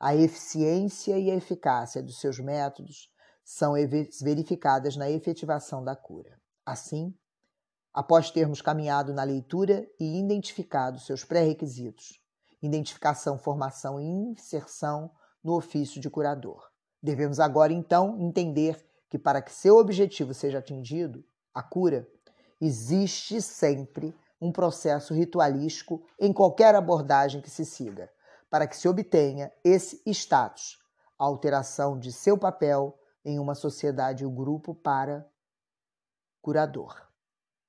A 0.00 0.16
eficiência 0.16 1.16
e 1.16 1.30
a 1.30 1.34
eficácia 1.36 2.02
dos 2.02 2.18
seus 2.18 2.40
métodos 2.40 3.08
são 3.44 3.74
verificadas 4.20 4.96
na 4.96 5.08
efetivação 5.08 5.84
da 5.84 5.94
cura. 5.94 6.40
Assim, 6.66 7.14
após 7.94 8.28
termos 8.28 8.60
caminhado 8.60 9.14
na 9.14 9.22
leitura 9.22 9.88
e 10.00 10.18
identificado 10.18 10.98
seus 10.98 11.24
pré-requisitos, 11.24 12.20
identificação, 12.60 13.38
formação 13.38 14.00
e 14.00 14.04
inserção 14.04 15.12
no 15.42 15.56
ofício 15.56 16.00
de 16.00 16.10
curador, 16.10 16.68
devemos 17.00 17.38
agora 17.38 17.72
então 17.72 18.18
entender 18.20 18.84
que 19.08 19.18
para 19.18 19.40
que 19.40 19.52
seu 19.52 19.76
objetivo 19.76 20.34
seja 20.34 20.58
atingido, 20.58 21.24
a 21.54 21.62
cura, 21.62 22.08
existe 22.60 23.40
sempre 23.40 24.12
um 24.40 24.50
processo 24.50 25.14
ritualístico 25.14 26.04
em 26.18 26.32
qualquer 26.32 26.74
abordagem 26.74 27.40
que 27.40 27.48
se 27.48 27.64
siga, 27.64 28.10
para 28.50 28.66
que 28.66 28.76
se 28.76 28.88
obtenha 28.88 29.52
esse 29.62 30.02
status, 30.06 30.82
a 31.16 31.24
alteração 31.24 31.96
de 31.96 32.10
seu 32.10 32.36
papel 32.36 32.98
em 33.24 33.38
uma 33.38 33.54
sociedade 33.54 34.24
ou 34.24 34.32
grupo 34.32 34.74
para 34.74 35.24
curador. 36.42 37.03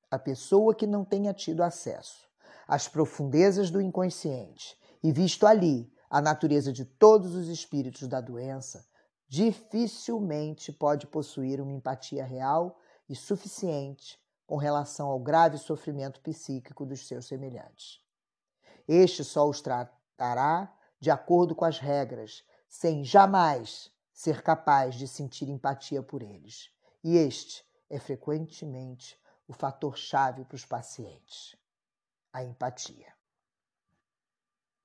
A 0.10 0.20
pessoa 0.20 0.76
que 0.76 0.86
não 0.86 1.04
tenha 1.04 1.34
tido 1.34 1.63
acesso 1.63 2.28
às 2.68 2.88
profundezas 2.88 3.70
do 3.70 3.82
inconsciente 3.82 4.78
e 5.04 5.12
visto 5.12 5.46
ali 5.46 5.91
a 6.10 6.22
natureza 6.22 6.72
de 6.72 6.86
todos 6.86 7.36
os 7.36 7.48
espíritos 7.48 8.08
da 8.08 8.22
doença, 8.22 8.86
dificilmente 9.28 10.72
pode 10.72 11.08
possuir 11.08 11.60
uma 11.60 11.74
empatia 11.74 12.24
real 12.24 12.80
e 13.10 13.15
suficiente 13.15 14.20
com 14.46 14.58
relação 14.58 15.08
ao 15.08 15.20
grave 15.20 15.58
sofrimento 15.58 16.22
psíquico 16.22 16.86
dos 16.86 17.08
seus 17.08 17.26
semelhantes. 17.26 18.00
Este 18.88 19.24
só 19.24 19.50
os 19.50 19.62
tratará 19.62 20.72
de 21.00 21.10
acordo 21.10 21.56
com 21.56 21.65
as 21.65 21.80
regras, 21.80 22.44
sem 22.68 23.04
jamais 23.04 23.91
ser 24.13 24.41
capaz 24.41 24.96
de 24.96 25.08
sentir 25.08 25.50
empatia 25.50 26.02
por 26.02 26.22
eles. 26.22 26.70
E 27.04 27.18
este 27.18 27.65
é 27.89 28.00
frequentemente 28.00 29.20
o 29.48 29.54
fator 29.54 29.98
chave 29.98 30.44
para 30.46 30.56
os 30.56 30.66
pacientes: 30.66 31.56
a 32.34 32.44
empatia. 32.44 33.14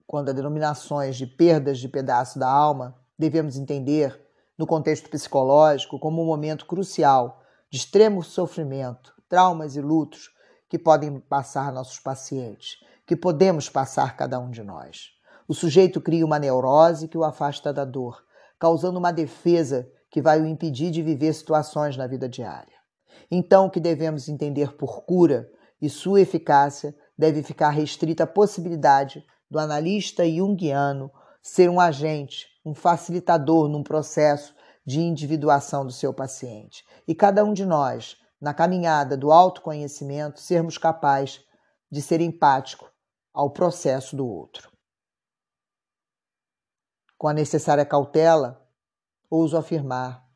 Quando 0.06 0.30
há 0.30 0.32
denominações 0.32 1.16
de 1.16 1.26
perdas 1.26 1.78
de 1.78 1.88
pedaço 1.88 2.38
da 2.38 2.48
alma, 2.48 2.98
devemos 3.18 3.56
entender 3.56 4.20
no 4.58 4.66
contexto 4.66 5.08
psicológico 5.08 5.98
como 5.98 6.20
um 6.20 6.26
momento 6.26 6.66
crucial 6.66 7.42
de 7.70 7.78
extremo 7.78 8.22
sofrimento, 8.22 9.14
traumas 9.28 9.76
e 9.76 9.80
lutos 9.80 10.34
que 10.68 10.78
podem 10.78 11.20
passar 11.20 11.72
nossos 11.72 12.00
pacientes, 12.00 12.78
que 13.06 13.14
podemos 13.14 13.68
passar 13.68 14.16
cada 14.16 14.38
um 14.38 14.50
de 14.50 14.62
nós. 14.62 15.12
O 15.46 15.54
sujeito 15.54 16.00
cria 16.00 16.26
uma 16.26 16.38
neurose 16.38 17.08
que 17.08 17.18
o 17.18 17.24
afasta 17.24 17.72
da 17.72 17.84
dor, 17.84 18.24
causando 18.58 18.98
uma 18.98 19.12
defesa 19.12 19.90
que 20.10 20.20
vai 20.20 20.40
o 20.40 20.46
impedir 20.46 20.90
de 20.90 21.02
viver 21.02 21.32
situações 21.32 21.96
na 21.96 22.06
vida 22.06 22.28
diária. 22.28 22.79
Então, 23.30 23.66
o 23.66 23.70
que 23.70 23.80
devemos 23.80 24.28
entender 24.28 24.76
por 24.76 25.04
cura 25.04 25.50
e 25.80 25.88
sua 25.88 26.20
eficácia 26.20 26.94
deve 27.16 27.42
ficar 27.42 27.70
restrita 27.70 28.24
à 28.24 28.26
possibilidade 28.26 29.24
do 29.50 29.58
analista 29.58 30.28
junguiano 30.28 31.10
ser 31.42 31.68
um 31.68 31.80
agente 31.80 32.50
um 32.64 32.74
facilitador 32.74 33.68
num 33.68 33.82
processo 33.82 34.54
de 34.84 35.00
individuação 35.00 35.84
do 35.84 35.92
seu 35.92 36.12
paciente. 36.12 36.84
E 37.06 37.14
cada 37.14 37.44
um 37.44 37.52
de 37.52 37.64
nós, 37.64 38.16
na 38.40 38.52
caminhada 38.52 39.16
do 39.16 39.30
autoconhecimento, 39.32 40.40
sermos 40.40 40.78
capazes 40.78 41.44
de 41.90 42.00
ser 42.02 42.20
empático 42.20 42.90
ao 43.32 43.50
processo 43.50 44.16
do 44.16 44.26
outro. 44.26 44.70
Com 47.16 47.28
a 47.28 47.32
necessária 47.32 47.84
cautela, 47.84 48.66
ouso 49.28 49.56
afirmar 49.56 50.26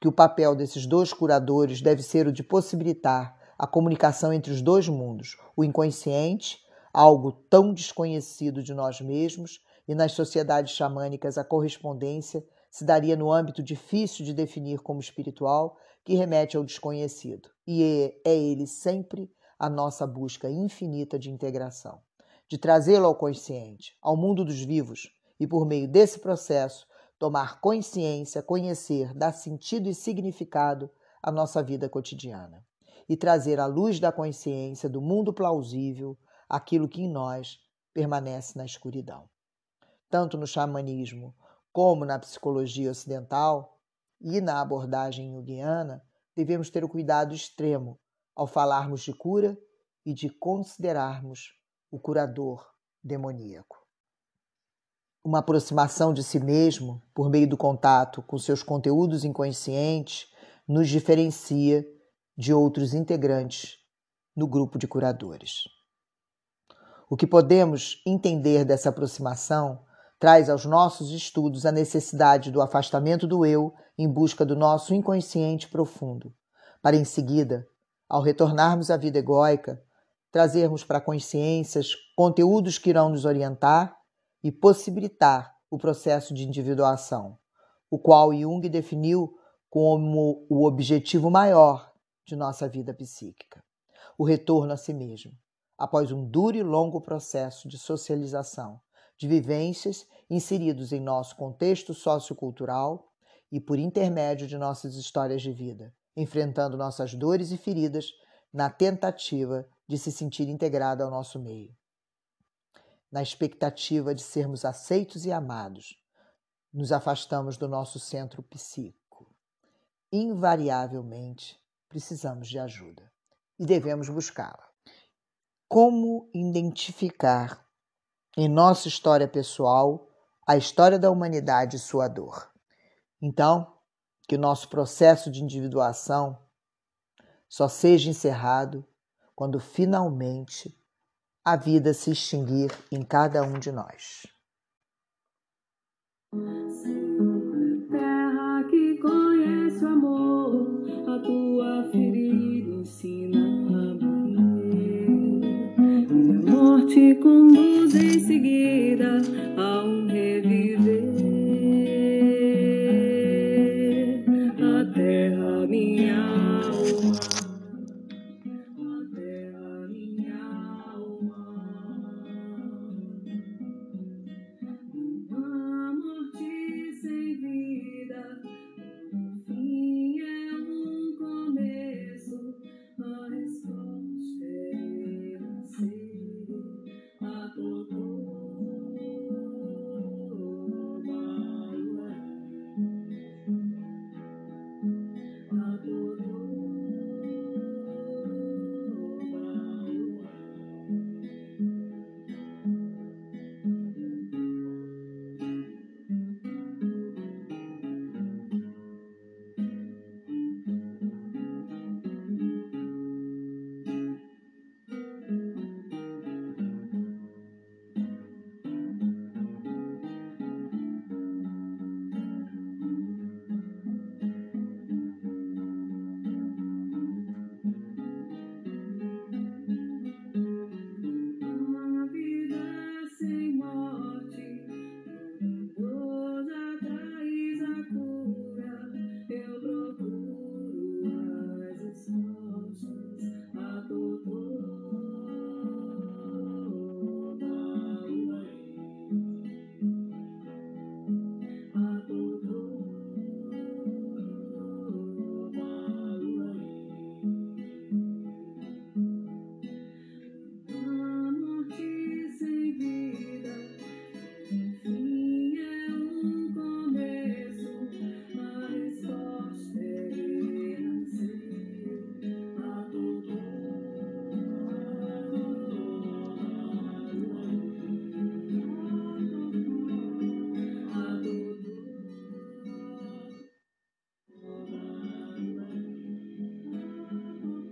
que 0.00 0.08
o 0.08 0.12
papel 0.12 0.54
desses 0.54 0.86
dois 0.86 1.12
curadores 1.12 1.80
deve 1.80 2.02
ser 2.02 2.26
o 2.26 2.32
de 2.32 2.42
possibilitar 2.42 3.36
a 3.58 3.66
comunicação 3.66 4.32
entre 4.32 4.52
os 4.52 4.62
dois 4.62 4.88
mundos, 4.88 5.36
o 5.56 5.64
inconsciente, 5.64 6.58
algo 6.92 7.32
tão 7.50 7.74
desconhecido 7.74 8.62
de 8.62 8.72
nós 8.72 9.00
mesmos, 9.00 9.60
e 9.86 9.94
nas 9.94 10.12
sociedades 10.12 10.74
xamânicas 10.74 11.38
a 11.38 11.44
correspondência 11.44 12.44
se 12.70 12.84
daria 12.84 13.16
no 13.16 13.32
âmbito 13.32 13.62
difícil 13.62 14.24
de 14.24 14.32
definir 14.34 14.80
como 14.80 15.00
espiritual, 15.00 15.76
que 16.04 16.14
remete 16.14 16.56
ao 16.56 16.64
desconhecido. 16.64 17.48
E 17.66 18.14
é, 18.24 18.30
é 18.30 18.36
ele 18.36 18.66
sempre 18.66 19.30
a 19.58 19.68
nossa 19.68 20.06
busca 20.06 20.48
infinita 20.48 21.18
de 21.18 21.30
integração, 21.30 22.00
de 22.48 22.56
trazê-lo 22.56 23.06
ao 23.06 23.14
consciente, 23.14 23.96
ao 24.00 24.16
mundo 24.16 24.44
dos 24.44 24.60
vivos, 24.62 25.12
e 25.40 25.46
por 25.46 25.66
meio 25.66 25.88
desse 25.88 26.18
processo 26.18 26.86
tomar 27.18 27.60
consciência, 27.60 28.42
conhecer, 28.42 29.12
dar 29.14 29.32
sentido 29.32 29.88
e 29.88 29.94
significado 29.94 30.90
à 31.22 31.32
nossa 31.32 31.62
vida 31.62 31.88
cotidiana 31.88 32.64
e 33.08 33.16
trazer 33.16 33.58
à 33.58 33.66
luz 33.66 33.98
da 33.98 34.12
consciência 34.12 34.88
do 34.88 35.00
mundo 35.00 35.32
plausível 35.32 36.16
aquilo 36.48 36.88
que 36.88 37.02
em 37.02 37.10
nós 37.10 37.58
permanece 37.92 38.56
na 38.56 38.64
escuridão 38.64 39.28
tanto 40.08 40.38
no 40.38 40.46
xamanismo 40.46 41.34
como 41.72 42.04
na 42.04 42.18
psicologia 42.18 42.90
ocidental 42.90 43.78
e 44.20 44.40
na 44.40 44.60
abordagem 44.60 45.30
junguiana, 45.30 46.02
devemos 46.34 46.70
ter 46.70 46.82
o 46.82 46.88
cuidado 46.88 47.34
extremo 47.34 47.98
ao 48.34 48.46
falarmos 48.46 49.02
de 49.02 49.12
cura 49.12 49.56
e 50.04 50.14
de 50.14 50.30
considerarmos 50.30 51.54
o 51.90 51.98
curador 51.98 52.66
demoníaco. 53.02 53.77
Uma 55.24 55.40
aproximação 55.40 56.12
de 56.12 56.22
si 56.22 56.38
mesmo 56.38 57.02
por 57.14 57.28
meio 57.28 57.48
do 57.48 57.56
contato 57.56 58.22
com 58.22 58.38
seus 58.38 58.62
conteúdos 58.62 59.24
inconscientes 59.24 60.28
nos 60.66 60.88
diferencia 60.88 61.84
de 62.36 62.52
outros 62.52 62.94
integrantes 62.94 63.78
no 64.34 64.46
grupo 64.46 64.78
de 64.78 64.86
curadores. 64.86 65.64
O 67.10 67.16
que 67.16 67.26
podemos 67.26 68.02
entender 68.06 68.64
dessa 68.64 68.90
aproximação 68.90 69.80
traz 70.18 70.48
aos 70.48 70.64
nossos 70.64 71.10
estudos 71.10 71.64
a 71.64 71.72
necessidade 71.72 72.50
do 72.50 72.60
afastamento 72.60 73.26
do 73.26 73.44
eu 73.44 73.74
em 73.96 74.08
busca 74.08 74.44
do 74.44 74.54
nosso 74.54 74.94
inconsciente 74.94 75.68
profundo, 75.68 76.32
para 76.82 76.96
em 76.96 77.04
seguida, 77.04 77.66
ao 78.08 78.22
retornarmos 78.22 78.90
à 78.90 78.96
vida 78.96 79.18
egóica, 79.18 79.82
trazermos 80.30 80.84
para 80.84 81.00
consciências 81.00 81.94
conteúdos 82.16 82.78
que 82.78 82.90
irão 82.90 83.08
nos 83.08 83.24
orientar 83.24 83.97
e 84.42 84.52
possibilitar 84.52 85.56
o 85.70 85.78
processo 85.78 86.32
de 86.32 86.46
individuação, 86.46 87.38
o 87.90 87.98
qual 87.98 88.32
Jung 88.32 88.68
definiu 88.68 89.38
como 89.70 90.46
o 90.48 90.64
objetivo 90.64 91.30
maior 91.30 91.92
de 92.26 92.36
nossa 92.36 92.68
vida 92.68 92.94
psíquica, 92.94 93.62
o 94.16 94.24
retorno 94.24 94.72
a 94.72 94.76
si 94.76 94.92
mesmo, 94.94 95.32
após 95.76 96.10
um 96.10 96.24
duro 96.24 96.56
e 96.56 96.62
longo 96.62 97.00
processo 97.00 97.68
de 97.68 97.78
socialização, 97.78 98.80
de 99.16 99.26
vivências 99.26 100.06
inseridos 100.30 100.92
em 100.92 101.00
nosso 101.00 101.36
contexto 101.36 101.92
sociocultural 101.94 103.12
e 103.50 103.60
por 103.60 103.78
intermédio 103.78 104.46
de 104.46 104.58
nossas 104.58 104.94
histórias 104.94 105.42
de 105.42 105.52
vida, 105.52 105.92
enfrentando 106.16 106.76
nossas 106.76 107.14
dores 107.14 107.50
e 107.50 107.56
feridas 107.56 108.12
na 108.52 108.70
tentativa 108.70 109.66
de 109.86 109.98
se 109.98 110.12
sentir 110.12 110.48
integrado 110.48 111.02
ao 111.02 111.10
nosso 111.10 111.38
meio. 111.38 111.77
Na 113.10 113.22
expectativa 113.22 114.14
de 114.14 114.22
sermos 114.22 114.64
aceitos 114.64 115.24
e 115.24 115.32
amados, 115.32 115.96
nos 116.72 116.92
afastamos 116.92 117.56
do 117.56 117.66
nosso 117.66 117.98
centro 117.98 118.42
psíquico. 118.42 119.26
Invariavelmente, 120.12 121.58
precisamos 121.88 122.48
de 122.48 122.58
ajuda 122.58 123.10
e 123.58 123.64
devemos 123.64 124.08
buscá-la. 124.08 124.68
Como 125.66 126.30
identificar 126.34 127.66
em 128.36 128.48
nossa 128.48 128.88
história 128.88 129.26
pessoal 129.26 130.08
a 130.46 130.56
história 130.56 130.98
da 130.98 131.10
humanidade 131.10 131.76
e 131.76 131.78
sua 131.80 132.08
dor. 132.08 132.50
Então, 133.20 133.74
que 134.28 134.36
o 134.36 134.38
nosso 134.38 134.68
processo 134.68 135.30
de 135.30 135.42
individuação 135.42 136.38
só 137.48 137.66
seja 137.68 138.10
encerrado 138.10 138.86
quando 139.34 139.58
finalmente 139.58 140.77
a 141.50 141.56
vida 141.56 141.94
se 141.94 142.10
extinguir 142.10 142.70
em 142.92 143.02
cada 143.02 143.42
um 143.42 143.58
de 143.58 143.72
nós. 143.72 144.26